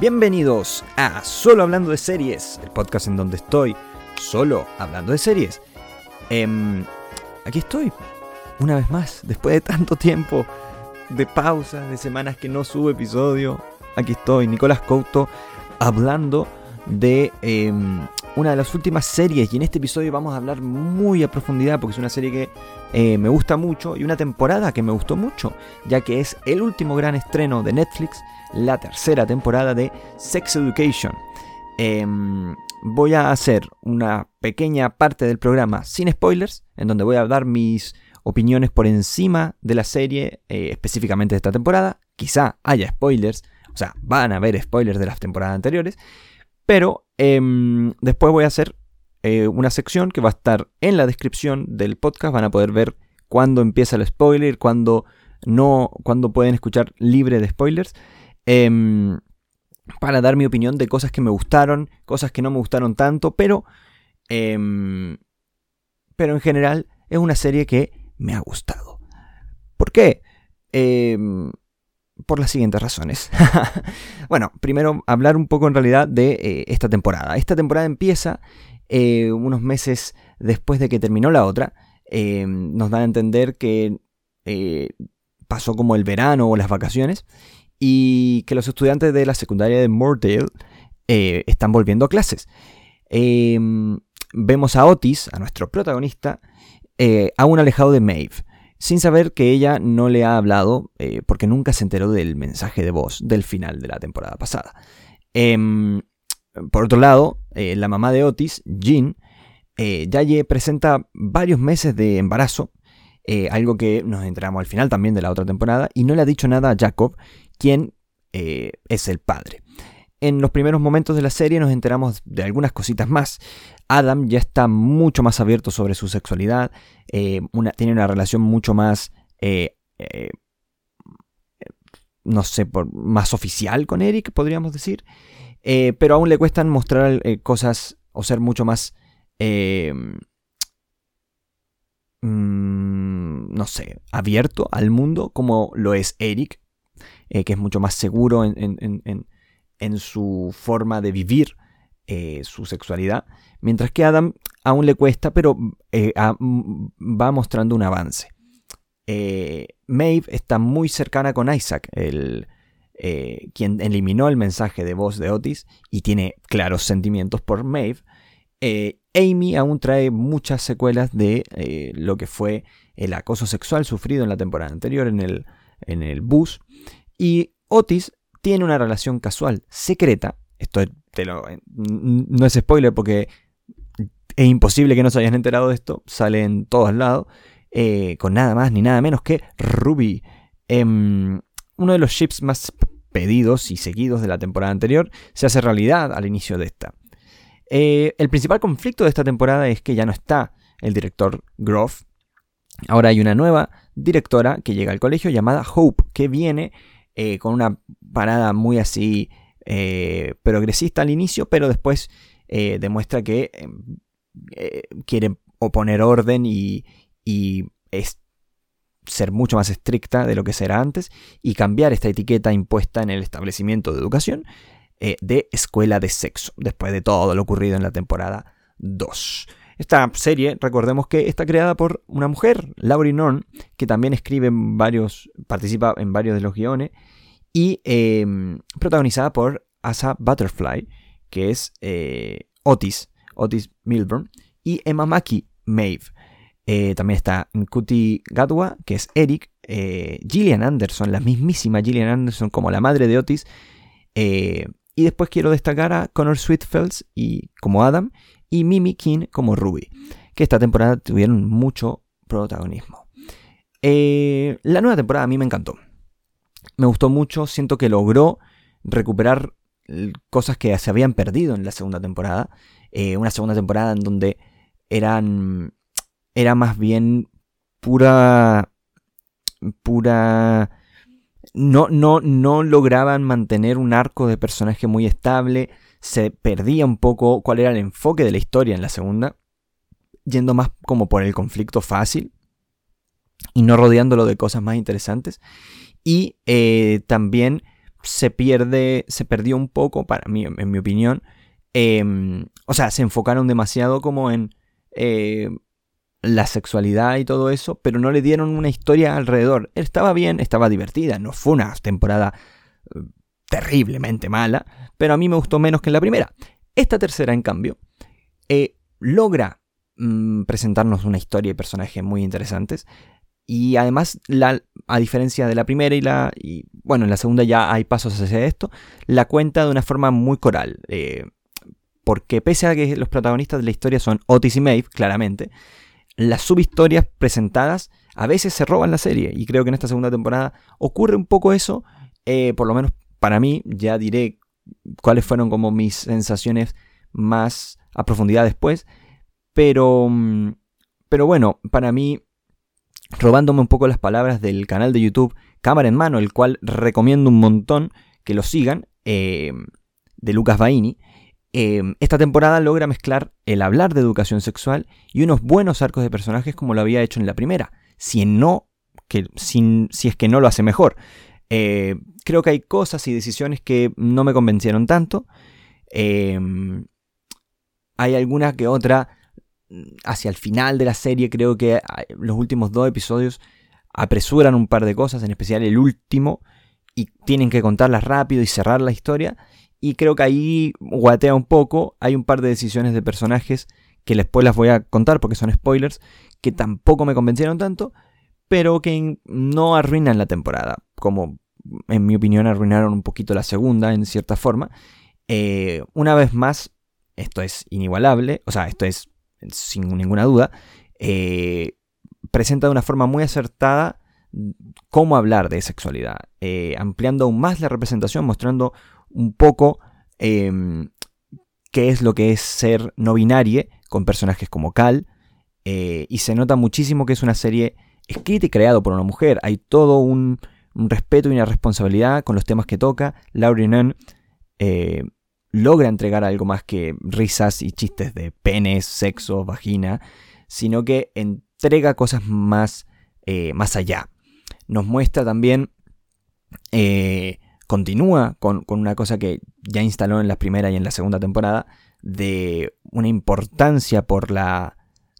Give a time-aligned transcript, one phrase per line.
[0.00, 3.76] Bienvenidos a Solo Hablando de Series, el podcast en donde estoy
[4.18, 5.60] solo hablando de series.
[6.30, 6.86] Em,
[7.44, 7.92] aquí estoy,
[8.60, 10.46] una vez más, después de tanto tiempo
[11.10, 13.60] de pausa, de semanas que no subo episodio.
[13.94, 15.28] Aquí estoy, Nicolás Couto,
[15.78, 16.48] hablando
[16.86, 18.00] de em,
[18.36, 19.52] una de las últimas series.
[19.52, 22.48] Y en este episodio vamos a hablar muy a profundidad porque es una serie que
[22.92, 25.52] eh, me gusta mucho y una temporada que me gustó mucho,
[25.86, 28.20] ya que es el último gran estreno de Netflix,
[28.54, 31.12] la tercera temporada de Sex Education.
[31.78, 37.26] Em, voy a hacer una pequeña parte del programa sin spoilers, en donde voy a
[37.26, 42.00] dar mis opiniones por encima de la serie, eh, específicamente de esta temporada.
[42.16, 45.96] Quizá haya spoilers, o sea, van a haber spoilers de las temporadas anteriores,
[46.66, 48.74] pero em, después voy a hacer
[49.22, 52.32] eh, una sección que va a estar en la descripción del podcast.
[52.32, 52.96] Van a poder ver
[53.28, 55.04] cuándo empieza el spoiler, cuándo
[55.44, 57.92] no, cuándo pueden escuchar libre de spoilers.
[58.46, 59.18] Em,
[60.00, 63.36] para dar mi opinión de cosas que me gustaron, cosas que no me gustaron tanto,
[63.36, 63.64] pero,
[64.30, 65.18] em,
[66.16, 68.98] pero en general es una serie que me ha gustado.
[69.76, 70.22] ¿Por qué?
[72.26, 73.30] Por las siguientes razones.
[74.28, 77.36] bueno, primero hablar un poco en realidad de eh, esta temporada.
[77.36, 78.40] Esta temporada empieza
[78.88, 81.74] eh, unos meses después de que terminó la otra.
[82.10, 83.98] Eh, nos da a entender que
[85.46, 87.24] pasó como el verano o las vacaciones
[87.78, 90.46] y que los estudiantes de la secundaria de Moordale
[91.06, 92.48] están volviendo a clases.
[94.32, 96.40] vemos a Otis, a nuestro protagonista,
[97.36, 98.44] aún alejado de Maeve
[98.80, 102.82] sin saber que ella no le ha hablado eh, porque nunca se enteró del mensaje
[102.82, 104.74] de voz del final de la temporada pasada.
[105.34, 106.00] Em,
[106.72, 109.16] por otro lado, eh, la mamá de Otis, Jean,
[109.76, 112.72] eh, ya presenta varios meses de embarazo,
[113.52, 116.24] algo que nos enteramos al final también de la otra temporada, y no le ha
[116.24, 117.16] dicho nada a Jacob,
[117.58, 117.94] quien
[118.32, 119.62] es el padre.
[120.22, 123.38] En los primeros momentos de la serie nos enteramos de algunas cositas más.
[123.88, 126.70] Adam ya está mucho más abierto sobre su sexualidad,
[127.10, 127.40] eh,
[127.76, 130.28] tiene una relación mucho más, eh, eh,
[132.22, 135.04] no sé, más oficial con Eric, podríamos decir,
[135.62, 138.94] pero aún le cuestan mostrar cosas o ser mucho más,
[139.38, 140.18] mm,
[142.22, 146.60] no sé, abierto al mundo como lo es Eric,
[147.30, 149.26] que es mucho más seguro en
[149.98, 151.56] su forma de vivir
[152.42, 153.24] su sexualidad.
[153.60, 155.56] Mientras que Adam aún le cuesta, pero
[155.92, 158.28] eh, va mostrando un avance.
[159.06, 162.46] Eh, Maeve está muy cercana con Isaac, el,
[162.94, 168.00] eh, quien eliminó el mensaje de voz de Otis y tiene claros sentimientos por Maeve.
[169.14, 171.44] Amy aún trae muchas secuelas de
[171.94, 172.64] lo que fue
[172.94, 175.46] el acoso sexual sufrido en la temporada anterior en el,
[175.80, 176.60] en el bus.
[177.18, 180.36] Y Otis tiene una relación casual secreta.
[180.58, 180.82] Esto
[181.26, 183.28] no es spoiler porque
[184.36, 187.26] es imposible que no se hayan enterado de esto, sale en todos lados,
[187.70, 190.22] eh, con nada más ni nada menos que Ruby.
[190.68, 191.40] Em,
[191.76, 192.72] uno de los ships más
[193.12, 196.94] pedidos y seguidos de la temporada anterior se hace realidad al inicio de esta.
[197.70, 202.02] Eh, el principal conflicto de esta temporada es que ya no está el director Groff.
[202.88, 206.72] Ahora hay una nueva directora que llega al colegio llamada Hope, que viene
[207.14, 207.80] eh, con una
[208.12, 209.30] parada muy así
[210.42, 212.08] progresista al inicio, pero después
[212.48, 213.98] demuestra que em,
[214.52, 216.84] eh, quiere oponer orden y,
[217.92, 218.18] es
[219.06, 221.10] ser mucho más estricta de lo que será antes
[221.42, 224.44] y cambiar esta etiqueta impuesta en el establecimiento de educación
[224.98, 229.48] eh, de escuela de sexo, después de todo lo ocurrido en la temporada 2.
[229.80, 233.46] Esta serie, recordemos que está creada por una mujer, Laurie Norn,
[233.78, 236.90] que también escribe en varios, participa en varios de los guiones,
[237.54, 240.86] y em, protagonizada por Asa Butterfly,
[241.30, 244.28] que es eh, Otis, Otis Milburn,
[244.62, 246.04] y Emma Mackey, Maeve.
[246.66, 252.50] Eh, también está Nkuti Gadwa, que es Eric, eh, Gillian Anderson, la mismísima Gillian Anderson
[252.50, 253.46] como la madre de Otis.
[254.14, 258.10] Y después quiero destacar a Connor Sweetfelds y, como Adam
[258.50, 259.88] y Mimi King como Ruby,
[260.34, 263.06] que esta temporada tuvieron mucho protagonismo.
[263.82, 265.76] la nueva temporada a mí me encantó.
[266.76, 268.38] Me gustó mucho, siento que logró
[268.84, 269.54] recuperar
[270.30, 272.50] cosas que se habían perdido en la segunda temporada.
[272.92, 274.38] Eh, una segunda temporada en donde
[274.88, 275.74] eran,
[276.34, 277.28] era más bien
[277.80, 278.72] pura,
[279.82, 280.70] pura,
[281.54, 285.70] no, no, no lograban mantener un arco de personaje muy estable,
[286.00, 289.36] se perdía un poco cuál era el enfoque de la historia en la segunda,
[290.24, 292.32] yendo más como por el conflicto fácil
[293.54, 295.40] y no rodeándolo de cosas más interesantes.
[296.04, 297.62] Y eh, también
[298.02, 301.22] se pierde, se perdió un poco, para mí, en mi opinión.
[301.72, 304.54] Em, o sea, se enfocaron demasiado como en
[304.96, 305.50] eh,
[306.22, 309.70] la sexualidad y todo eso, pero no le dieron una historia alrededor.
[309.74, 312.34] Estaba bien, estaba divertida, no fue una temporada
[312.94, 313.00] eh,
[313.48, 314.66] terriblemente mala,
[315.00, 316.30] pero a mí me gustó menos que en la primera.
[316.74, 317.78] Esta tercera, en cambio,
[318.50, 319.62] eh, logra
[319.96, 322.86] mm, presentarnos una historia y personajes muy interesantes.
[323.46, 326.30] Y además, la, a diferencia de la primera y la.
[326.36, 328.70] Y, bueno, en la segunda ya hay pasos hacia esto.
[329.06, 330.80] La cuenta de una forma muy coral.
[330.88, 331.24] Eh,
[332.04, 335.50] porque pese a que los protagonistas de la historia son Otis y Maeve, claramente,
[336.16, 339.32] las subhistorias presentadas a veces se roban la serie.
[339.34, 341.84] Y creo que en esta segunda temporada ocurre un poco eso.
[342.26, 344.39] Eh, por lo menos para mí, ya diré
[345.02, 346.74] cuáles fueron como mis sensaciones
[347.12, 348.86] más a profundidad después.
[349.52, 350.52] Pero, mm,
[351.08, 352.20] pero bueno, para mí
[353.18, 357.30] robándome un poco las palabras del canal de YouTube Cámara en Mano, el cual recomiendo
[357.30, 357.90] un montón
[358.24, 359.52] que lo sigan, eh,
[360.16, 360.98] de Lucas Baini.
[361.52, 366.10] Eh, esta temporada logra mezclar el hablar de educación sexual y unos buenos arcos de
[366.10, 368.68] personajes como lo había hecho en la primera, si, no,
[369.08, 370.96] que, si es que no lo hace mejor.
[371.50, 375.26] Eh, creo que hay cosas y decisiones que no me convencieron tanto.
[377.96, 379.08] hay alguna que otra
[380.04, 381.80] hacia el final de la serie creo que
[382.16, 383.40] los últimos dos episodios
[383.92, 386.40] apresuran un par de cosas, en especial el último,
[386.94, 389.36] y tienen que contarlas rápido y cerrar la historia.
[389.80, 393.66] Y creo que ahí guatea un poco, hay un par de decisiones de personajes
[394.04, 396.00] que después las voy a contar porque son spoilers,
[396.40, 397.92] que tampoco me convencieron tanto,
[398.50, 401.38] pero que no arruinan la temporada, como
[401.86, 404.72] en mi opinión arruinaron un poquito la segunda en cierta forma.
[405.28, 406.72] Eh, una vez más,
[407.14, 409.08] esto es inigualable, o sea, esto es
[409.52, 410.50] sin ninguna duda,
[410.98, 411.76] eh,
[412.32, 414.00] presenta de una forma muy acertada
[414.88, 418.72] cómo hablar de sexualidad, eh, ampliando aún más la representación, mostrando
[419.10, 419.78] un poco
[420.18, 420.90] em,
[421.70, 425.06] qué es lo que es ser no binario con personajes como Cal,
[425.64, 427.76] y se nota muchísimo que es una serie
[428.10, 430.38] escrita y creada por una mujer, hay todo un,
[430.74, 433.96] respeto y una responsabilidad con los temas que toca, Laurie Nunn
[435.52, 440.00] logra entregar algo más que risas y chistes de penes, sexo, vagina,
[440.46, 442.86] sino que entrega cosas más,
[443.26, 444.08] eh, más allá.
[444.66, 445.70] Nos muestra también,
[446.72, 451.18] eh, continúa con, una cosa que ya instaló en la primera y en la segunda
[451.20, 451.66] temporada,
[452.02, 454.76] de una importancia por la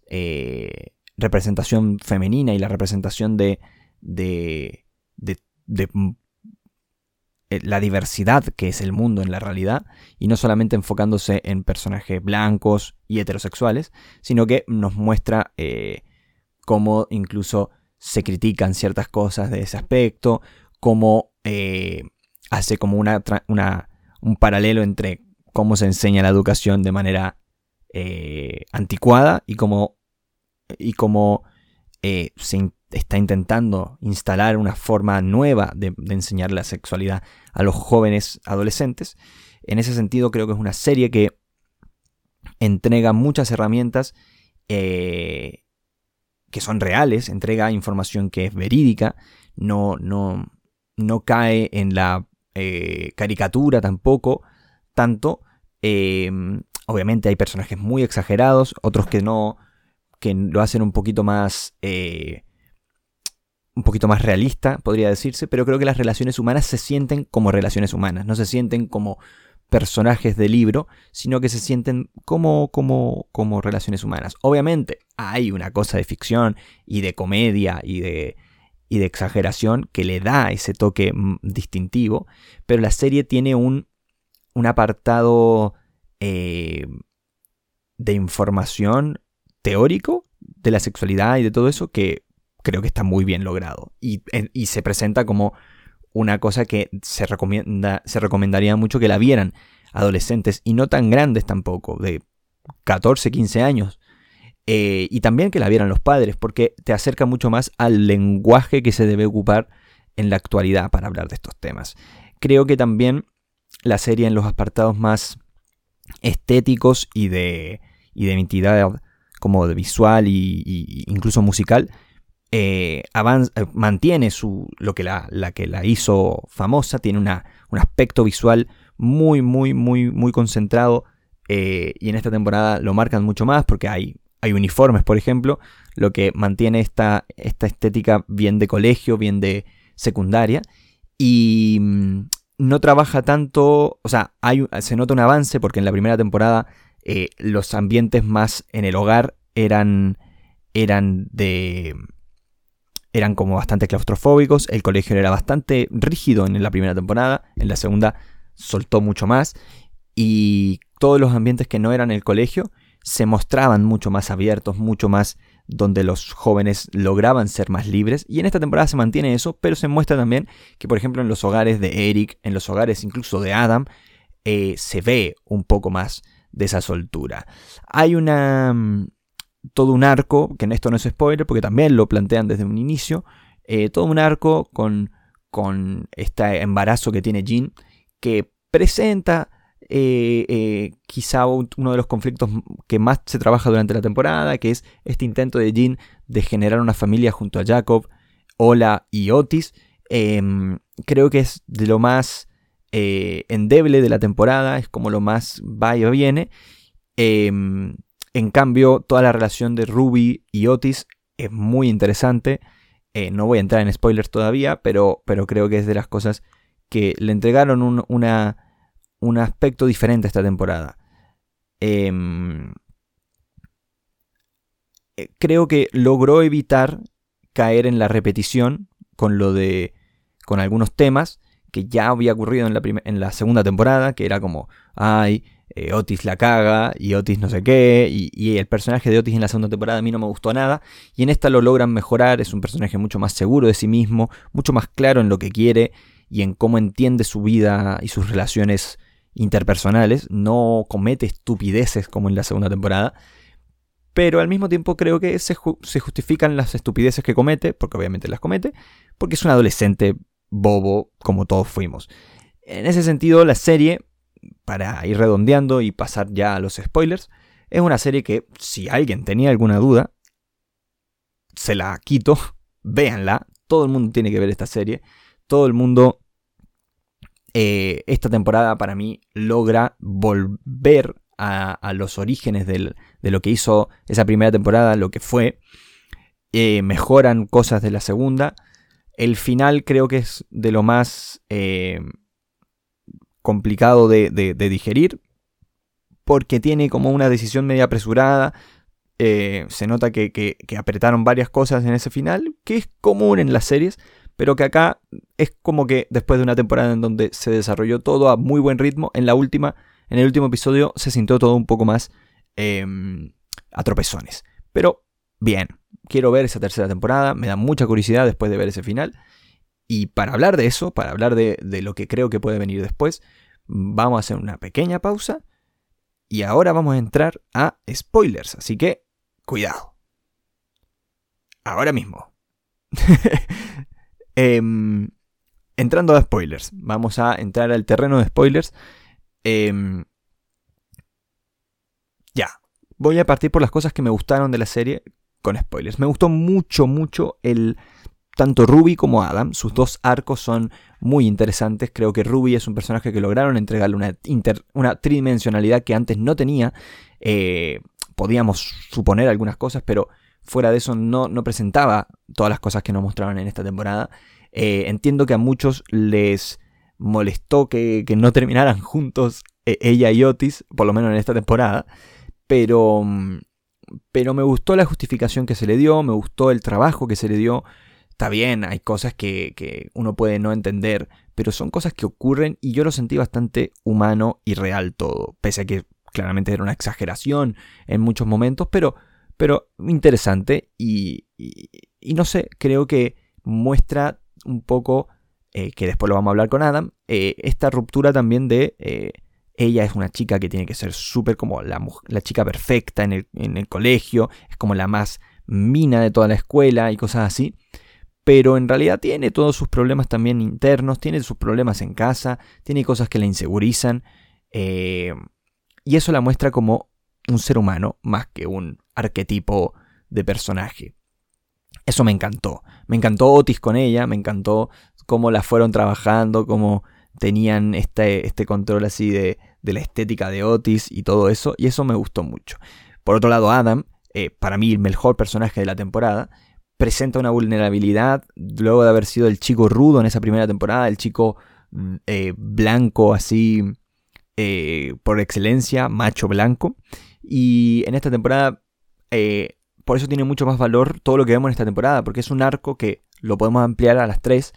[0.06, 3.60] eh, representación femenina y la representación de,
[4.00, 4.84] de,
[5.16, 5.88] de
[7.52, 9.84] eh, la diversidad que es el mundo en la realidad,
[10.20, 16.04] y no solamente enfocándose en personajes blancos y heterosexuales, sino que nos muestra eh,
[16.64, 20.42] cómo incluso se critican ciertas cosas de ese aspecto,
[20.78, 22.02] cómo eh,
[22.50, 23.22] hace como una,
[24.20, 27.36] un paralelo entre cómo se enseña la educación de manera
[28.72, 29.98] anticuada y cómo,
[30.78, 31.44] y cómo
[32.02, 37.22] se está intentando instalar una forma nueva de, enseñar la sexualidad
[37.52, 39.16] a los jóvenes adolescentes.
[39.62, 41.38] En ese sentido creo que es una serie que
[42.58, 44.14] entrega muchas herramientas
[44.68, 45.64] eh,
[46.50, 49.14] que son reales, entrega información que es verídica,
[49.54, 50.46] no, no,
[50.96, 54.42] no cae en la eh, caricatura tampoco
[54.94, 55.42] tanto.
[55.82, 56.30] Eh,
[56.86, 59.58] obviamente hay personajes muy exagerados, otros que no,
[60.20, 61.74] que lo hacen un poquito más
[63.74, 67.50] un poquito más realista, podría decirse, pero creo que las relaciones humanas se sienten como
[67.50, 69.18] relaciones humanas, no se sienten como
[69.70, 74.34] personajes de libro, sino que se sienten como, como, como relaciones humanas.
[74.42, 78.36] Obviamente hay una cosa de ficción y de comedia y de,
[78.88, 82.26] y de exageración que le da ese toque mm, distintivo,
[82.66, 83.86] pero la serie tiene un,
[84.54, 85.74] un apartado
[86.18, 86.86] eh,
[87.96, 89.20] de información
[89.62, 92.24] teórico de la sexualidad y de todo eso que
[92.62, 93.92] creo que está muy bien logrado.
[94.00, 94.22] Y,
[94.66, 95.54] se presenta como
[96.12, 99.54] una cosa que se, recomienda, se recomendaría mucho que la vieran
[99.92, 102.22] adolescentes y no tan grandes tampoco, de
[102.84, 103.98] 14, 15 años.
[104.66, 108.82] Eh, y también que la vieran los padres, porque te acerca mucho más al lenguaje
[108.82, 109.68] que se debe ocupar
[110.16, 111.96] en la actualidad para hablar de estos temas.
[112.40, 113.24] Creo que también
[113.82, 115.38] la serie en los apartados más
[116.22, 117.80] estéticos y de,
[118.14, 119.00] y de identidad
[119.40, 121.90] como de visual y incluso musical,
[122.52, 128.24] eh, eh, mantiene su, lo que la, que la hizo famosa, tiene una, un aspecto
[128.24, 128.66] visual
[128.96, 131.04] muy, muy, muy, muy concentrado
[131.48, 135.60] eh, y en esta temporada lo marcan mucho más porque hay, hay uniformes, por ejemplo,
[135.94, 140.60] lo que mantiene esta, esta estética bien de colegio, bien de secundaria
[141.18, 142.28] y mm,
[142.58, 146.66] no trabaja tanto, o sea, hay, se nota un avance porque en la primera temporada
[147.04, 150.18] eh, los ambientes más en el hogar eran,
[150.74, 151.94] eran de...
[153.12, 157.74] Eran como bastante claustrofóbicos, el colegio era bastante rígido en la primera temporada, en la
[157.74, 158.14] segunda
[158.54, 159.54] soltó mucho más
[160.14, 162.70] y todos los ambientes que no eran el colegio
[163.02, 168.24] se mostraban mucho más abiertos, mucho más donde los jóvenes lograban ser más libres.
[168.28, 171.28] Y en esta temporada se mantiene eso, pero se muestra también que, por ejemplo, en
[171.28, 173.86] los hogares de Eric, en los hogares incluso de Adam,
[174.44, 177.46] eh, se ve un poco más de esa soltura.
[177.86, 178.72] Hay una...
[178.72, 179.08] Mm,
[179.74, 182.78] todo un arco, que en esto no es spoiler, porque también lo plantean desde un
[182.78, 183.24] inicio,
[183.64, 185.10] eh, todo un arco con,
[185.50, 187.72] con este embarazo que tiene Jean,
[188.20, 189.50] que presenta
[189.92, 192.48] eh, eh, quizá uno de los conflictos
[192.86, 196.80] que más se trabaja durante la temporada, que es este intento de Jean de generar
[196.80, 198.08] una familia junto a Jacob,
[198.56, 199.74] Ola y Otis.
[200.08, 202.48] Em, creo que es de lo más
[202.92, 206.50] eh, endeble de la temporada, es como lo más va y viene.
[207.16, 207.96] Em,
[208.34, 211.06] en cambio, toda la relación de Ruby y Otis
[211.36, 212.60] es muy interesante.
[213.32, 216.42] no voy a entrar en spoilers todavía, pero, pero creo que es de las cosas
[216.88, 218.56] que le entregaron una
[219.20, 220.98] un aspecto diferente esta temporada.
[221.78, 222.72] Em,
[225.16, 227.00] eh, creo que logró evitar
[227.52, 229.94] caer en la repetición con lo de.
[230.46, 231.40] con algunos temas
[231.70, 235.92] que ya había ocurrido en la, en la segunda temporada, que era como, ay, eh,
[235.92, 239.40] Otis la caga y Otis no sé qué, y, y, el personaje de Otis en
[239.40, 240.82] la segunda temporada a mí no me gustó nada,
[241.14, 244.30] y en esta lo logran mejorar, es un personaje mucho más seguro de sí mismo,
[244.52, 245.92] mucho más claro en lo que quiere
[246.28, 248.98] y en cómo entiende su vida y sus relaciones
[249.34, 253.14] interpersonales, no comete estupideces como en la segunda temporada,
[254.12, 258.40] pero al mismo tiempo creo que se, justifican las estupideces que comete, porque obviamente las
[258.40, 258.72] comete,
[259.18, 260.16] porque es un adolescente
[260.50, 262.08] bobo como todos fuimos.
[262.62, 264.00] En ese sentido, la serie,
[264.64, 267.30] para ir redondeando y pasar ya a los spoilers,
[267.70, 270.12] es una serie que si alguien tenía alguna duda,
[271.54, 272.38] se la quito,
[272.82, 275.02] véanla, todo el mundo tiene que ver esta serie,
[275.46, 276.20] todo el mundo
[277.54, 284.26] eh, esta temporada para mí logra volver a, los orígenes de lo que hizo esa
[284.26, 285.58] primera temporada, lo que fue.
[286.52, 288.54] Eh, mejoran cosas de la segunda.
[289.20, 292.00] El final creo que es de lo más eh,
[293.42, 295.20] complicado de, digerir.
[296.24, 298.54] Porque tiene como una decisión media apresurada.
[299.18, 302.56] se nota que, apretaron varias cosas en ese final.
[302.64, 303.98] Que es común en las series
[304.36, 305.02] pero que acá
[305.36, 308.78] es como que después de una temporada en donde se desarrolló todo a muy buen
[308.78, 309.74] ritmo, en la última,
[310.08, 312.10] en el último episodio se sintió todo un poco más
[312.56, 313.34] em,
[313.70, 314.44] a tropezones.
[314.72, 315.04] Pero
[315.40, 315.68] bien,
[316.08, 319.18] quiero ver esa tercera temporada, me da mucha curiosidad después de ver ese final.
[319.88, 322.80] Y para hablar de eso, para hablar de, de lo que creo que puede venir
[322.82, 323.22] después,
[323.66, 325.44] vamos a hacer una pequeña pausa.
[326.28, 329.04] Y ahora vamos a entrar a spoilers, así que
[329.44, 329.96] cuidado.
[331.64, 332.32] Ahora mismo.
[334.36, 335.10] Em,
[335.76, 338.72] entrando a spoilers, vamos a entrar al terreno de spoilers.
[339.44, 340.04] Em,
[342.32, 342.48] ya,
[342.96, 345.02] voy a partir por las cosas que me gustaron de la serie
[345.42, 345.98] con spoilers.
[345.98, 347.76] Me gustó mucho, mucho el...
[348.36, 350.70] Tanto Ruby como Adam, sus dos arcos son
[351.00, 351.90] muy interesantes.
[351.92, 354.16] Creo que Ruby es un personaje que lograron entregarle una,
[354.72, 356.72] una tridimensionalidad que antes no tenía.
[357.20, 357.80] Eh,
[358.14, 360.08] podíamos suponer algunas cosas, pero
[360.42, 364.08] fuera de eso no, no presentaba todas las cosas que nos mostraron en esta temporada.
[364.52, 366.58] Eh, entiendo que a muchos les
[366.98, 371.86] molestó que, no terminaran juntos eh, ella y Otis, por lo menos en esta temporada,
[372.46, 373.38] pero, mm,
[374.12, 377.28] pero me gustó la justificación que se le dio, me gustó el trabajo que se
[377.28, 377.64] le dio.
[378.10, 382.58] Está bien, hay cosas que, que uno puede no entender, pero son cosas que ocurren
[382.60, 386.72] y yo lo sentí bastante humano y real todo, pese a que claramente era una
[386.72, 387.56] exageración
[387.86, 388.94] en muchos momentos, pero
[389.40, 391.24] pero interesante y,
[392.14, 395.08] no sé, creo que muestra un poco,
[395.54, 398.76] eh, que después lo vamos a hablar con Adam, eh, esta ruptura también de...
[398.78, 399.12] Eh,
[399.64, 403.12] ella es una chica que tiene que ser súper como la, la, chica perfecta en
[403.12, 407.26] el, en el colegio, es como la más mina de toda la escuela y cosas
[407.26, 407.54] así
[408.24, 412.84] pero en realidad tiene todos sus problemas también internos, tiene sus problemas en casa, tiene
[412.84, 414.04] cosas que la insegurizan,
[414.52, 416.90] y eso la muestra como
[417.28, 419.74] un ser humano más que un arquetipo
[420.08, 420.94] de personaje.
[421.86, 422.62] Eso me encantó.
[422.86, 424.70] Me encantó Otis con ella, me encantó
[425.06, 426.84] cómo la fueron trabajando, cómo
[427.18, 431.66] tenían este, este control así de, de, la estética de Otis y todo eso, y
[431.66, 432.56] eso me gustó mucho.
[433.04, 436.30] Por otro lado, Adam, eh, para mí el mejor personaje de la temporada,
[436.76, 440.96] presenta una vulnerabilidad luego de haber sido el chico rudo en esa primera temporada, el
[440.96, 441.36] chico
[442.06, 443.62] eh, blanco así
[444.36, 446.76] eh, por excelencia, macho blanco.
[447.22, 448.62] Y en esta temporada,
[449.84, 452.30] por eso tiene mucho más valor todo lo que vemos en esta temporada, porque es
[452.30, 454.52] un arco que lo podemos ampliar a las tres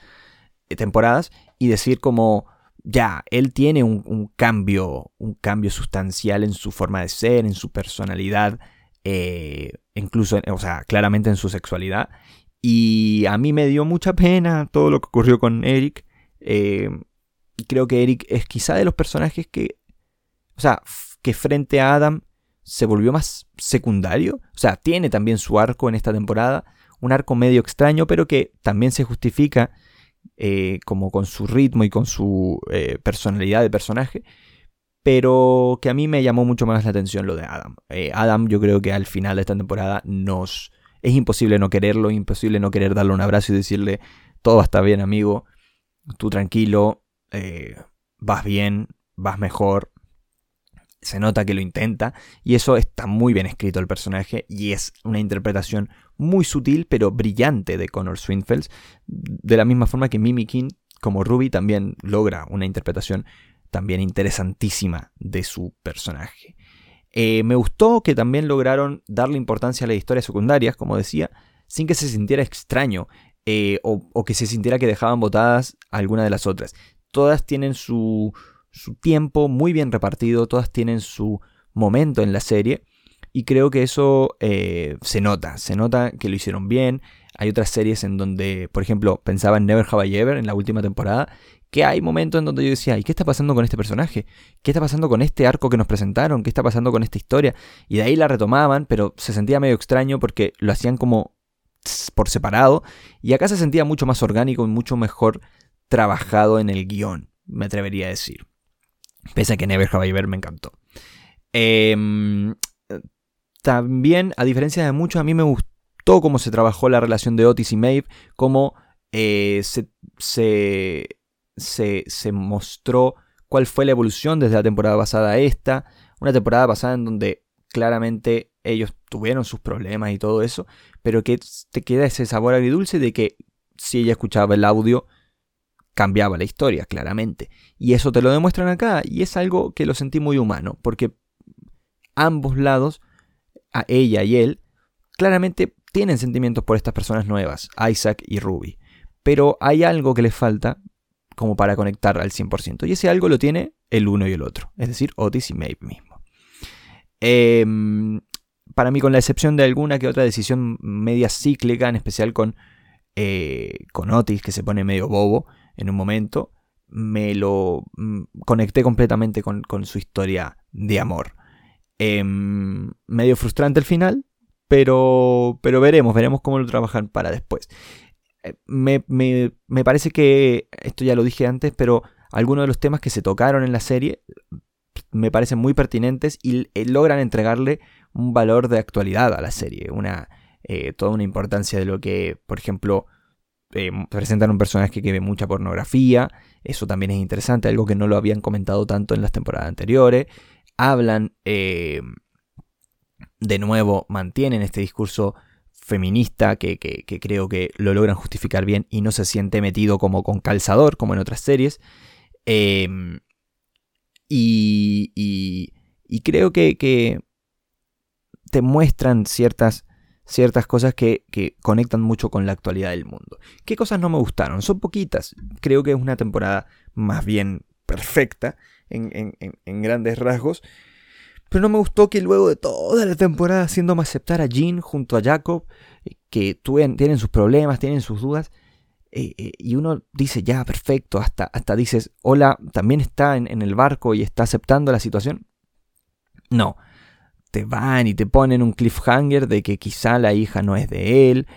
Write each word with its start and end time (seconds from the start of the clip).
temporadas 0.70 1.32
y 1.60 1.68
decir 1.68 2.00
como, 2.00 2.46
ya, 2.84 3.24
él 3.32 3.54
tiene 3.54 3.84
un, 3.84 4.32
cambio, 4.36 5.12
un 5.18 5.36
cambio 5.36 5.72
sustancial 5.72 6.44
en 6.44 6.54
su 6.54 6.72
forma 6.72 7.02
de 7.02 7.10
ser, 7.10 7.46
en 7.46 7.54
su 7.54 7.72
personalidad, 7.72 8.60
incluso, 9.94 10.42
o 10.52 10.58
sea, 10.58 10.84
claramente 10.84 11.30
en 11.30 11.38
su 11.38 11.50
sexualidad. 11.50 12.10
Y 12.62 13.26
a 13.26 13.38
mí 13.38 13.52
me 13.52 13.68
dio 13.68 13.84
mucha 13.84 14.14
pena 14.14 14.70
todo 14.72 14.90
lo 14.90 15.02
que 15.02 15.08
ocurrió 15.08 15.38
con 15.38 15.66
Eric. 15.66 16.06
Eh, 16.40 16.90
creo 17.68 17.88
que 17.88 18.04
Eric 18.04 18.26
es 18.30 18.46
quizá 18.46 18.76
de 18.76 18.86
los 18.86 18.94
personajes 18.94 19.48
que, 19.48 19.78
o 20.56 20.62
sea, 20.62 20.82
que 21.22 21.34
frente 21.34 21.82
a 21.82 21.96
Adam 21.96 22.22
se 22.64 22.86
volvió 22.86 23.12
más 23.12 23.48
secundario. 23.58 24.36
O 24.56 24.58
sea, 24.58 24.78
tiene 24.78 25.10
también 25.10 25.38
su 25.38 25.60
arco 25.60 25.90
en 25.90 25.96
esta 25.96 26.14
temporada, 26.14 26.64
un 27.02 27.12
arco 27.12 27.36
medio 27.36 27.60
extraño, 27.60 28.08
pero 28.08 28.28
que 28.28 28.54
también 28.62 28.94
se 28.94 29.04
justifica 29.04 29.72
eh, 30.38 30.80
como 30.86 31.12
con 31.12 31.26
su 31.26 31.48
ritmo 31.48 31.84
y 31.84 31.90
con 31.90 32.06
su 32.06 32.60
eh, 32.72 32.98
personalidad 33.04 33.62
de 33.62 33.70
personaje. 33.70 34.24
Pero 35.04 35.80
que 35.82 35.90
a 35.90 35.94
mí 35.94 36.08
me 36.08 36.24
llamó 36.24 36.46
mucho 36.46 36.66
más 36.66 36.86
la 36.86 36.92
atención 36.92 37.26
lo 37.26 37.36
de 37.36 37.44
Adam. 37.44 37.76
Adam 38.14 38.48
yo 38.48 38.62
creo 38.62 38.82
que 38.82 38.94
al 38.94 39.06
final 39.06 39.36
de 39.36 39.42
esta 39.42 39.56
temporada 39.56 40.02
nos 40.06 40.72
es 41.04 41.14
imposible 41.14 41.60
no 41.60 41.70
quererlo, 41.70 42.10
imposible 42.10 42.60
no 42.60 42.72
querer 42.72 42.96
darle 42.96 43.14
un 43.14 43.22
abrazo 43.22 43.54
y 43.54 43.58
decirle, 43.58 44.00
todo 44.42 44.62
estar 44.62 44.84
bien 44.84 45.02
amigo, 45.02 45.46
tú 46.18 46.30
tranquilo, 46.30 47.04
eh, 47.32 47.76
vas 48.20 48.44
bien, 48.44 48.88
vas 49.16 49.38
mejor. 49.38 49.92
Se 51.04 51.20
nota 51.20 51.46
que 51.46 51.54
lo 51.54 51.62
intenta 51.62 52.14
y 52.44 52.56
eso 52.56 52.78
está 52.78 53.08
muy 53.08 53.34
bien 53.34 53.46
escrito 53.46 53.80
el 53.80 53.88
personaje 53.88 54.46
y 54.50 54.72
es 54.72 54.94
una 55.04 55.20
interpretación 55.20 55.90
muy 56.18 56.46
sutil 56.46 56.86
pero 56.88 57.12
brillante 57.12 57.78
de 57.78 57.90
Connor 57.90 58.18
Swinfelds. 58.18 58.70
De 59.06 59.58
la 59.58 59.66
misma 59.66 59.88
forma 59.88 60.10
que 60.10 60.20
Mimi 60.20 60.46
King 60.46 60.70
como 61.02 61.24
Ruby 61.24 61.50
también 61.50 61.96
logra 62.02 62.46
una 62.50 62.66
interpretación 62.66 63.26
también 63.70 64.00
interesantísima 64.00 65.12
de 65.20 65.44
su 65.44 65.76
personaje. 65.84 66.56
Eh, 67.12 67.44
me 67.44 67.56
gustó 67.56 68.02
que 68.02 68.16
también 68.16 68.48
lograron 68.48 69.04
darle 69.08 69.38
importancia 69.38 69.86
a 69.86 69.88
las 69.88 69.98
historias 69.98 70.26
secundarias, 70.26 70.76
como 70.76 70.96
decía, 70.96 71.30
sin 71.68 71.88
que 71.88 71.94
se 71.94 72.08
sintiera 72.08 72.42
extraño 72.42 73.08
eh, 73.46 73.80
o, 73.84 74.24
que 74.24 74.34
se 74.34 74.48
sintiera 74.48 74.80
que 74.80 74.88
dejaban 74.88 75.20
botadas 75.20 75.78
alguna 75.92 76.24
de 76.24 76.30
las 76.30 76.48
otras. 76.48 76.74
Todas 77.12 77.46
tienen 77.46 77.74
su, 77.74 78.34
tiempo 79.02 79.48
muy 79.48 79.74
bien 79.74 79.92
repartido, 79.92 80.48
todas 80.48 80.72
tienen 80.72 81.02
su 81.02 81.40
momento 81.74 82.22
en 82.22 82.34
la 82.34 82.40
serie 82.40 82.84
y 83.32 83.46
creo 83.46 83.70
que 83.70 83.84
eso 83.84 84.36
eh, 84.40 84.98
se 85.02 85.22
nota, 85.22 85.58
se 85.58 85.76
nota 85.76 86.12
que 86.12 86.30
lo 86.30 86.36
hicieron 86.36 86.68
bien. 86.68 87.02
Hay 87.36 87.50
otras 87.50 87.70
series 87.70 88.04
en 88.04 88.18
donde, 88.18 88.70
por 88.72 88.84
ejemplo, 88.84 89.22
pensaba 89.24 89.58
en 89.58 89.66
Never 89.66 89.86
Have 89.90 90.08
I 90.08 90.18
Ever 90.18 90.38
en 90.38 90.46
la 90.46 90.54
última 90.54 90.82
temporada 90.82 91.30
que 91.74 91.84
hay 91.84 92.02
momentos 92.02 92.38
en 92.38 92.46
donde 92.46 92.64
yo 92.64 92.70
decía, 92.70 93.00
¿y 93.00 93.04
qué 93.04 93.12
está 93.12 93.26
pasando 93.26 93.56
con 93.56 93.64
este 93.64 93.76
personaje? 93.76 94.28
¿Qué 94.62 94.70
está 94.70 94.80
pasando 94.80 95.10
con 95.10 95.24
este 95.24 95.48
arco 95.48 95.72
que 95.72 95.78
nos 95.78 95.88
presentaron? 95.88 96.44
¿Qué 96.44 96.52
está 96.52 96.62
pasando 96.62 96.92
con 96.92 97.02
esta 97.02 97.18
historia? 97.18 97.56
Y 97.88 97.98
de 97.98 98.04
ahí 98.04 98.16
la 98.16 98.28
retomaban, 98.28 98.86
pero 98.86 99.16
se 99.18 99.34
sentía 99.34 99.60
medio 99.60 99.74
extraño 99.74 100.20
porque 100.20 100.54
lo 100.60 100.72
hacían 100.72 100.98
como 100.98 101.36
por 102.14 102.30
separado. 102.30 102.84
Y 103.24 103.34
acá 103.34 103.48
se 103.48 103.58
sentía 103.58 103.86
mucho 103.86 104.06
más 104.06 104.22
orgánico 104.22 104.64
y 104.66 104.68
mucho 104.68 104.98
mejor 104.98 105.42
trabajado 105.88 106.60
en 106.60 106.70
el 106.70 106.86
guion, 106.86 107.32
me 107.48 107.66
atrevería 107.66 108.06
a 108.06 108.10
decir. 108.10 108.46
Pese 109.34 109.54
a 109.54 109.58
que 109.58 109.68
Never 109.68 109.90
Have 109.92 110.08
I 110.08 110.10
Ever 110.10 110.28
me 110.28 110.38
encantó. 110.38 110.72
Em, 111.52 112.56
también, 113.62 114.34
a 114.38 114.46
diferencia 114.46 114.86
de 114.86 114.92
muchos, 114.92 115.20
a 115.20 115.24
mí 115.24 115.34
me 115.34 115.44
gustó 115.44 116.22
cómo 116.22 116.40
se 116.40 116.52
trabajó 116.52 116.90
la 116.90 117.00
relación 117.00 117.36
de 117.36 117.46
Otis 117.46 117.72
y 117.72 117.78
Maeve, 117.78 118.08
cómo 118.36 118.74
eh, 119.12 119.62
se, 119.64 119.90
se 120.18 121.08
se, 121.58 122.32
mostró 122.32 123.16
cuál 123.48 123.66
fue 123.66 123.86
la 123.86 123.92
evolución 123.92 124.40
desde 124.40 124.56
la 124.56 124.64
temporada 124.64 124.98
pasada 124.98 125.32
a 125.32 125.38
esta. 125.38 125.86
Una 126.20 126.34
temporada 126.34 126.68
pasada 126.68 126.94
en 126.96 127.06
donde 127.06 127.46
claramente 127.70 128.52
ellos 128.64 128.94
tuvieron 129.10 129.46
sus 129.46 129.60
problemas 129.60 130.12
y 130.12 130.20
todo 130.20 130.42
eso, 130.42 130.66
pero 131.02 131.24
que 131.24 131.40
te 131.72 131.82
queda 131.82 132.06
ese 132.06 132.26
sabor 132.26 132.54
agridulce 132.54 133.00
de 133.00 133.14
que 133.14 133.36
si 133.78 134.00
ella 134.00 134.14
escuchaba 134.14 134.56
el 134.56 134.64
audio, 134.64 135.06
cambiaba 135.94 136.38
la 136.38 136.44
historia, 136.44 136.86
claramente. 136.86 137.50
Y 137.78 137.94
eso 137.94 138.12
te 138.12 138.22
lo 138.22 138.32
demuestran 138.32 138.68
acá, 138.68 139.02
y 139.04 139.22
es 139.22 139.38
algo 139.38 139.74
que 139.74 139.86
lo 139.86 139.94
sentí 139.94 140.20
muy 140.20 140.38
humano, 140.38 140.78
porque 140.82 141.16
ambos 142.16 142.58
lados, 142.58 143.02
a 143.72 143.86
ella 143.88 144.24
y 144.24 144.38
él, 144.38 144.62
claramente 145.18 145.76
tienen 145.92 146.18
sentimientos 146.18 146.64
por 146.64 146.78
estas 146.78 146.94
personas 146.94 147.26
nuevas, 147.26 147.70
Isaac 147.90 148.24
y 148.26 148.40
Ruby. 148.40 148.78
Pero 149.24 149.58
hay 149.62 149.84
algo 149.84 150.14
que 150.14 150.22
les 150.22 150.34
falta, 150.34 150.82
como 151.36 151.56
para 151.56 151.76
conectar 151.76 152.20
al 152.20 152.32
100%. 152.32 152.88
Y 152.88 152.92
ese 152.92 153.10
algo 153.10 153.30
lo 153.30 153.40
tiene 153.40 153.74
el 153.90 154.08
uno 154.08 154.28
y 154.28 154.34
el 154.34 154.42
otro, 154.42 154.72
es 154.78 154.88
decir, 154.88 155.12
Otis 155.16 155.50
y 155.50 155.54
Maeve 155.54 155.78
mismo. 155.82 156.22
Em, 157.20 158.22
para 158.76 158.92
mí, 158.92 159.00
con 159.00 159.12
la 159.12 159.20
excepción 159.20 159.56
de 159.56 159.64
alguna 159.64 160.00
que 160.00 160.08
otra 160.08 160.24
decisión 160.24 160.78
media 160.82 161.30
cíclica, 161.30 161.90
en 161.90 161.96
especial 161.96 162.34
con, 162.34 162.56
eh, 163.16 163.76
con 163.92 164.12
Otis, 164.12 164.42
que 164.42 164.52
se 164.52 164.64
pone 164.64 164.84
medio 164.84 165.08
bobo 165.08 165.46
en 165.76 165.90
un 165.90 165.96
momento, 165.96 166.52
me 166.88 167.34
lo 167.36 167.84
mm, 167.98 168.24
conecté 168.46 168.84
completamente 168.84 169.42
con, 169.42 169.64
su 169.86 169.98
historia 169.98 170.58
de 170.72 171.00
amor. 171.00 171.36
Em, 171.98 172.92
medio 173.08 173.36
frustrante 173.36 173.80
el 173.80 173.86
final, 173.86 174.26
pero, 174.68 175.60
pero 175.62 175.82
veremos, 175.82 176.14
veremos 176.14 176.42
cómo 176.42 176.60
lo 176.60 176.66
trabajan 176.66 177.08
para 177.08 177.32
después. 177.32 177.68
Eh, 178.44 178.56
me, 178.66 179.04
me, 179.08 179.84
parece 179.84 180.12
que, 180.12 180.68
esto 180.82 181.04
ya 181.04 181.16
lo 181.16 181.24
dije 181.24 181.48
antes, 181.48 181.74
pero 181.76 182.04
algunos 182.32 182.64
de 182.64 182.68
los 182.68 182.80
temas 182.80 183.00
que 183.00 183.10
se 183.10 183.22
tocaron 183.22 183.64
en 183.64 183.72
la 183.72 183.80
serie 183.80 184.22
me 185.12 185.32
parecen 185.32 185.60
muy 185.60 185.74
pertinentes 185.74 186.40
y 186.42 186.68
eh, 186.74 186.86
logran 186.86 187.20
entregarle 187.20 187.80
un 188.14 188.34
valor 188.34 188.68
de 188.68 188.80
actualidad 188.80 189.34
a 189.34 189.42
la 189.42 189.52
serie, 189.52 189.90
una, 189.92 190.30
eh, 190.64 190.94
toda 190.94 191.12
una 191.12 191.24
importancia 191.24 191.80
de 191.80 191.86
lo 191.86 192.00
que, 192.00 192.38
por 192.46 192.60
ejemplo, 192.60 193.06
presentan 194.10 194.52
un 194.52 194.58
personaje 194.58 195.02
que 195.02 195.12
ve 195.12 195.20
mucha 195.20 195.48
pornografía, 195.48 196.30
eso 196.64 196.88
también 196.88 197.12
es 197.12 197.18
interesante, 197.18 197.68
algo 197.68 197.86
que 197.86 197.96
no 197.96 198.08
lo 198.08 198.18
habían 198.18 198.42
comentado 198.42 198.86
tanto 198.86 199.16
en 199.16 199.22
las 199.22 199.32
temporadas 199.32 199.68
anteriores, 199.68 200.28
hablan, 200.78 201.36
de 201.44 202.02
nuevo, 203.60 204.06
mantienen 204.10 204.62
este 204.62 204.82
discurso 204.82 205.36
feminista 205.84 206.56
que, 206.56 206.80
creo 207.22 207.50
que 207.50 207.72
lo 207.76 207.94
logran 207.94 208.16
justificar 208.16 208.66
bien 208.66 208.88
y 208.90 209.02
no 209.02 209.12
se 209.12 209.26
siente 209.26 209.62
metido 209.62 209.98
como 209.98 210.24
con 210.24 210.40
calzador, 210.40 210.98
como 210.98 211.14
en 211.14 211.20
otras 211.20 211.42
series. 211.42 211.80
Em, 212.46 213.20
y, 214.30 215.12
y, 216.08 216.22
creo 216.22 216.54
que, 216.54 217.20
te 218.50 218.62
muestran 218.62 219.26
ciertas, 219.26 219.86
ciertas 220.34 220.68
cosas 220.68 220.94
que, 220.94 221.24
conectan 221.62 222.02
mucho 222.02 222.30
con 222.30 222.46
la 222.46 222.52
actualidad 222.52 222.90
del 222.92 223.06
mundo. 223.06 223.40
¿Qué 223.66 223.76
cosas 223.76 224.00
no 224.00 224.10
me 224.10 224.18
gustaron? 224.18 224.62
Son 224.62 224.80
poquitas. 224.80 225.36
Creo 225.62 225.84
que 225.84 225.92
es 225.92 225.98
una 225.98 226.18
temporada 226.18 226.68
más 226.94 227.24
bien 227.24 227.62
perfecta 227.86 228.58
en, 228.90 229.36
en 229.40 229.82
grandes 229.82 230.18
rasgos. 230.18 230.62
Pero 231.54 231.62
no 231.62 231.70
me 231.70 231.78
gustó 231.78 232.10
que 232.10 232.20
luego 232.20 232.50
de 232.50 232.56
toda 232.56 233.06
la 233.06 233.14
temporada 233.14 233.62
haciéndome 233.62 234.02
aceptar 234.02 234.42
a 234.42 234.48
Jean 234.48 234.82
junto 234.82 235.18
a 235.18 235.22
Jacob, 235.22 235.68
eh, 236.04 236.16
que 236.32 236.60
tienen 236.98 237.20
sus 237.20 237.30
problemas, 237.30 237.78
tienen 237.78 238.02
sus 238.02 238.22
dudas, 238.22 238.52
eh, 239.12 239.36
eh, 239.38 239.52
y 239.60 239.76
uno 239.76 240.02
dice, 240.14 240.42
ya, 240.42 240.66
perfecto, 240.66 241.20
hasta, 241.20 241.44
hasta 241.44 241.76
dices, 241.76 242.10
hola, 242.24 242.58
también 242.72 243.02
está 243.02 243.38
en, 243.38 243.62
el 243.62 243.76
barco 243.76 244.16
y 244.16 244.24
está 244.24 244.42
aceptando 244.42 244.92
la 244.92 245.00
situación. 245.00 245.46
No, 246.50 246.76
te 247.54 247.66
van 247.66 248.08
y 248.08 248.16
te 248.16 248.26
ponen 248.26 248.64
un 248.64 248.74
cliffhanger 248.74 249.48
de 249.48 249.62
que 249.62 249.78
quizá 249.78 250.18
la 250.18 250.34
hija 250.34 250.64
no 250.64 250.76
es 250.76 250.90
de 250.90 251.30
él, 251.32 251.48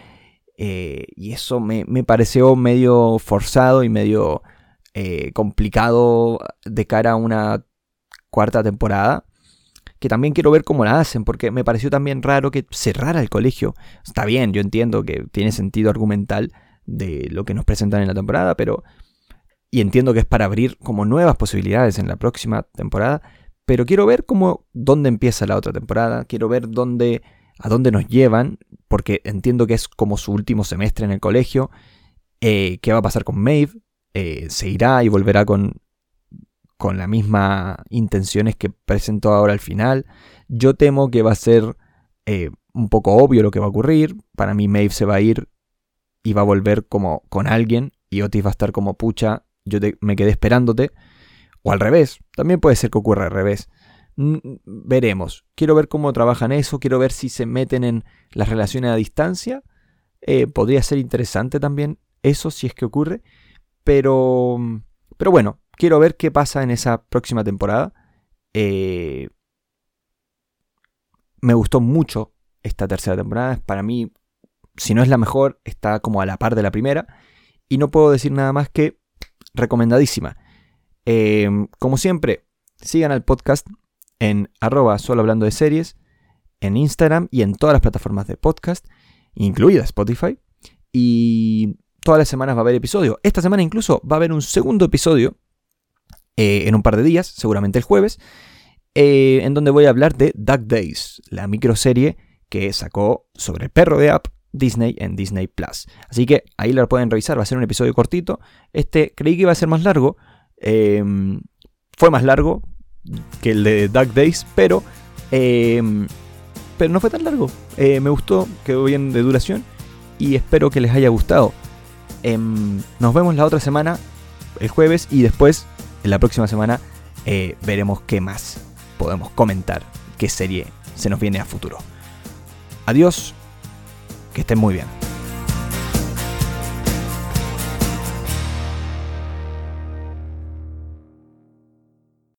y 0.58 1.32
eso 1.32 1.58
me, 1.58 1.84
me, 1.86 2.04
pareció 2.04 2.54
medio 2.54 3.18
forzado 3.18 3.82
y 3.82 3.88
medio 3.88 4.42
complicado 5.34 6.38
de 6.64 6.86
cara 6.86 7.12
a 7.12 7.16
una 7.16 7.64
cuarta 8.30 8.62
temporada 8.62 9.24
que 9.98 10.08
también 10.08 10.34
quiero 10.34 10.50
ver 10.50 10.64
cómo 10.64 10.84
la 10.84 11.00
hacen, 11.00 11.24
porque 11.24 11.50
me 11.50 11.64
pareció 11.64 11.90
también 11.90 12.22
raro 12.22 12.50
que 12.50 12.66
cerrara 12.70 13.20
el 13.20 13.30
colegio. 13.30 13.74
Está 14.04 14.24
bien, 14.24 14.52
yo 14.52 14.60
entiendo 14.60 15.02
que 15.02 15.26
tiene 15.32 15.52
sentido 15.52 15.90
argumental 15.90 16.52
de 16.84 17.28
lo 17.30 17.44
que 17.44 17.54
nos 17.54 17.64
presentan 17.64 18.02
en 18.02 18.08
la 18.08 18.14
temporada, 18.14 18.56
pero... 18.56 18.84
Y 19.70 19.80
entiendo 19.80 20.12
que 20.12 20.20
es 20.20 20.24
para 20.24 20.44
abrir 20.44 20.78
como 20.78 21.04
nuevas 21.04 21.36
posibilidades 21.36 21.98
en 21.98 22.08
la 22.08 22.16
próxima 22.16 22.62
temporada, 22.62 23.20
pero 23.66 23.84
quiero 23.84 24.06
ver 24.06 24.24
cómo, 24.24 24.66
dónde 24.72 25.08
empieza 25.08 25.46
la 25.46 25.56
otra 25.56 25.72
temporada, 25.72 26.24
quiero 26.24 26.48
ver 26.48 26.70
dónde, 26.70 27.22
a 27.58 27.68
dónde 27.68 27.90
nos 27.90 28.06
llevan, 28.06 28.58
porque 28.88 29.20
entiendo 29.24 29.66
que 29.66 29.74
es 29.74 29.88
como 29.88 30.16
su 30.16 30.32
último 30.32 30.64
semestre 30.64 31.04
en 31.04 31.10
el 31.10 31.20
colegio, 31.20 31.70
eh, 32.40 32.78
qué 32.80 32.92
va 32.92 33.00
a 33.00 33.02
pasar 33.02 33.24
con 33.24 33.38
Maeve, 33.38 33.72
eh, 34.14 34.46
se 34.48 34.68
irá 34.68 35.02
y 35.02 35.08
volverá 35.08 35.44
con, 35.44 35.74
con 36.78 36.96
las 36.96 37.08
mismas 37.08 37.76
intenciones 37.90 38.56
que 38.56 38.70
presentó 38.70 39.32
ahora 39.32 39.52
al 39.52 39.60
final. 39.60 40.06
Yo 40.48 40.74
temo 40.74 41.10
que 41.10 41.22
va 41.22 41.32
a 41.32 41.36
ser 41.36 41.76
eh, 42.24 42.50
un 42.72 42.88
poco 42.88 43.16
obvio 43.16 43.42
lo 43.42 43.50
que 43.50 43.58
va 43.58 43.66
a 43.66 43.70
ocurrir. 43.70 44.16
Para 44.36 44.54
mí 44.54 44.68
Maeve 44.68 44.94
se 44.94 45.04
va 45.04 45.16
a 45.16 45.20
ir 45.20 45.48
y 46.22 46.32
va 46.32 46.42
a 46.42 46.44
volver 46.44 46.86
como 46.86 47.24
con 47.28 47.46
alguien 47.46 47.92
y 48.10 48.22
Otis 48.22 48.44
va 48.44 48.48
a 48.48 48.52
estar 48.52 48.72
como 48.72 48.94
pucha, 48.94 49.44
yo 49.64 49.78
me 50.00 50.16
quedé 50.16 50.30
esperándote. 50.30 50.92
O 51.66 51.72
al 51.72 51.80
revés, 51.80 52.20
también 52.36 52.60
puede 52.60 52.76
ser 52.76 52.90
que 52.90 52.98
ocurra 52.98 53.24
al 53.24 53.32
revés. 53.32 53.68
veremos. 54.14 55.44
Quiero 55.56 55.74
ver 55.74 55.88
cómo 55.88 56.12
trabajan 56.12 56.52
eso, 56.52 56.78
quiero 56.78 57.00
ver 57.00 57.10
si 57.10 57.28
se 57.28 57.44
meten 57.44 57.82
en 57.82 58.04
las 58.30 58.48
relaciones 58.48 58.92
a 58.92 58.94
distancia. 58.94 59.64
Eh, 60.20 60.46
podría 60.46 60.80
ser 60.84 60.98
interesante 60.98 61.58
también 61.58 61.98
eso 62.22 62.52
si 62.52 62.68
es 62.68 62.72
que 62.72 62.84
ocurre. 62.84 63.24
Pero, 63.82 64.58
pero 65.16 65.32
bueno, 65.32 65.58
quiero 65.72 65.98
ver 65.98 66.16
qué 66.16 66.30
pasa 66.30 66.62
en 66.62 66.70
esa 66.70 67.02
próxima 67.02 67.42
temporada. 67.42 67.92
Eh, 68.54 69.28
me 71.40 71.54
gustó 71.54 71.80
mucho 71.80 72.32
esta 72.62 72.86
tercera 72.86 73.16
temporada. 73.16 73.60
Para 73.66 73.82
mí, 73.82 74.12
si 74.76 74.94
no 74.94 75.02
es 75.02 75.08
la 75.08 75.18
mejor, 75.18 75.60
está 75.64 75.98
como 75.98 76.20
a 76.20 76.26
la 76.26 76.36
par 76.36 76.54
de 76.54 76.62
la 76.62 76.70
primera. 76.70 77.08
Y 77.68 77.78
no 77.78 77.90
puedo 77.90 78.12
decir 78.12 78.30
nada 78.30 78.52
más 78.52 78.68
que 78.68 79.00
recomendadísima. 79.52 80.36
Eh, 81.06 81.48
como 81.78 81.96
siempre, 81.96 82.44
sigan 82.76 83.12
al 83.12 83.24
podcast 83.24 83.66
en 84.18 84.50
arroba 84.60 84.98
solo 84.98 85.20
hablando 85.20 85.44
de 85.44 85.52
series, 85.52 85.96
en 86.60 86.76
Instagram 86.76 87.28
y 87.30 87.42
en 87.42 87.54
todas 87.54 87.74
las 87.74 87.82
plataformas 87.82 88.26
de 88.26 88.36
podcast, 88.36 88.86
incluida 89.34 89.82
Spotify. 89.84 90.38
Y 90.92 91.76
todas 92.00 92.18
las 92.18 92.28
semanas 92.28 92.56
va 92.56 92.60
a 92.60 92.62
haber 92.62 92.74
episodio. 92.74 93.18
Esta 93.22 93.42
semana 93.42 93.62
incluso 93.62 94.00
va 94.00 94.16
a 94.16 94.18
haber 94.18 94.32
un 94.32 94.42
segundo 94.42 94.86
episodio 94.86 95.36
eh, 96.36 96.64
en 96.66 96.74
un 96.74 96.82
par 96.82 96.96
de 96.96 97.02
días, 97.02 97.26
seguramente 97.26 97.78
el 97.78 97.84
jueves, 97.84 98.18
eh, 98.94 99.40
en 99.42 99.54
donde 99.54 99.70
voy 99.70 99.86
a 99.86 99.90
hablar 99.90 100.16
de 100.16 100.32
Duck 100.34 100.62
Days, 100.62 101.22
la 101.30 101.46
microserie 101.48 102.16
que 102.48 102.72
sacó 102.72 103.28
sobre 103.34 103.64
el 103.64 103.70
perro 103.70 103.98
de 103.98 104.10
App 104.10 104.28
Disney 104.52 104.96
en 104.98 105.16
Disney 105.16 105.48
Plus. 105.48 105.86
Así 106.08 106.26
que 106.26 106.44
ahí 106.56 106.72
lo 106.72 106.88
pueden 106.88 107.10
revisar, 107.10 107.38
va 107.38 107.42
a 107.42 107.46
ser 107.46 107.58
un 107.58 107.64
episodio 107.64 107.92
cortito. 107.94 108.40
Este 108.72 109.12
creí 109.14 109.36
que 109.36 109.42
iba 109.42 109.52
a 109.52 109.56
ser 109.56 109.68
más 109.68 109.82
largo. 109.82 110.16
Em, 110.58 111.40
fue 111.96 112.10
más 112.10 112.22
largo 112.22 112.62
que 113.40 113.52
el 113.52 113.64
de 113.64 113.88
Duck 113.88 114.12
Days, 114.14 114.46
pero, 114.54 114.82
em, 115.30 116.06
pero 116.78 116.92
no 116.92 117.00
fue 117.00 117.10
tan 117.10 117.24
largo. 117.24 117.50
Eh, 117.76 118.00
me 118.00 118.10
gustó, 118.10 118.48
quedó 118.64 118.84
bien 118.84 119.12
de 119.12 119.22
duración 119.22 119.64
y 120.18 120.34
espero 120.34 120.70
que 120.70 120.80
les 120.80 120.92
haya 120.92 121.08
gustado. 121.08 121.52
Em, 122.22 122.82
nos 122.98 123.14
vemos 123.14 123.34
la 123.34 123.44
otra 123.44 123.60
semana, 123.60 123.98
el 124.60 124.68
jueves, 124.68 125.08
y 125.10 125.22
después, 125.22 125.66
en 126.02 126.10
la 126.10 126.18
próxima 126.18 126.46
semana, 126.46 126.80
eh, 127.24 127.56
veremos 127.64 128.00
qué 128.02 128.20
más 128.20 128.58
podemos 128.98 129.30
comentar, 129.30 129.82
qué 130.18 130.28
serie 130.28 130.66
se 130.94 131.10
nos 131.10 131.20
viene 131.20 131.38
a 131.38 131.44
futuro. 131.44 131.78
Adiós, 132.86 133.34
que 134.32 134.40
estén 134.40 134.58
muy 134.58 134.74
bien. 134.74 135.05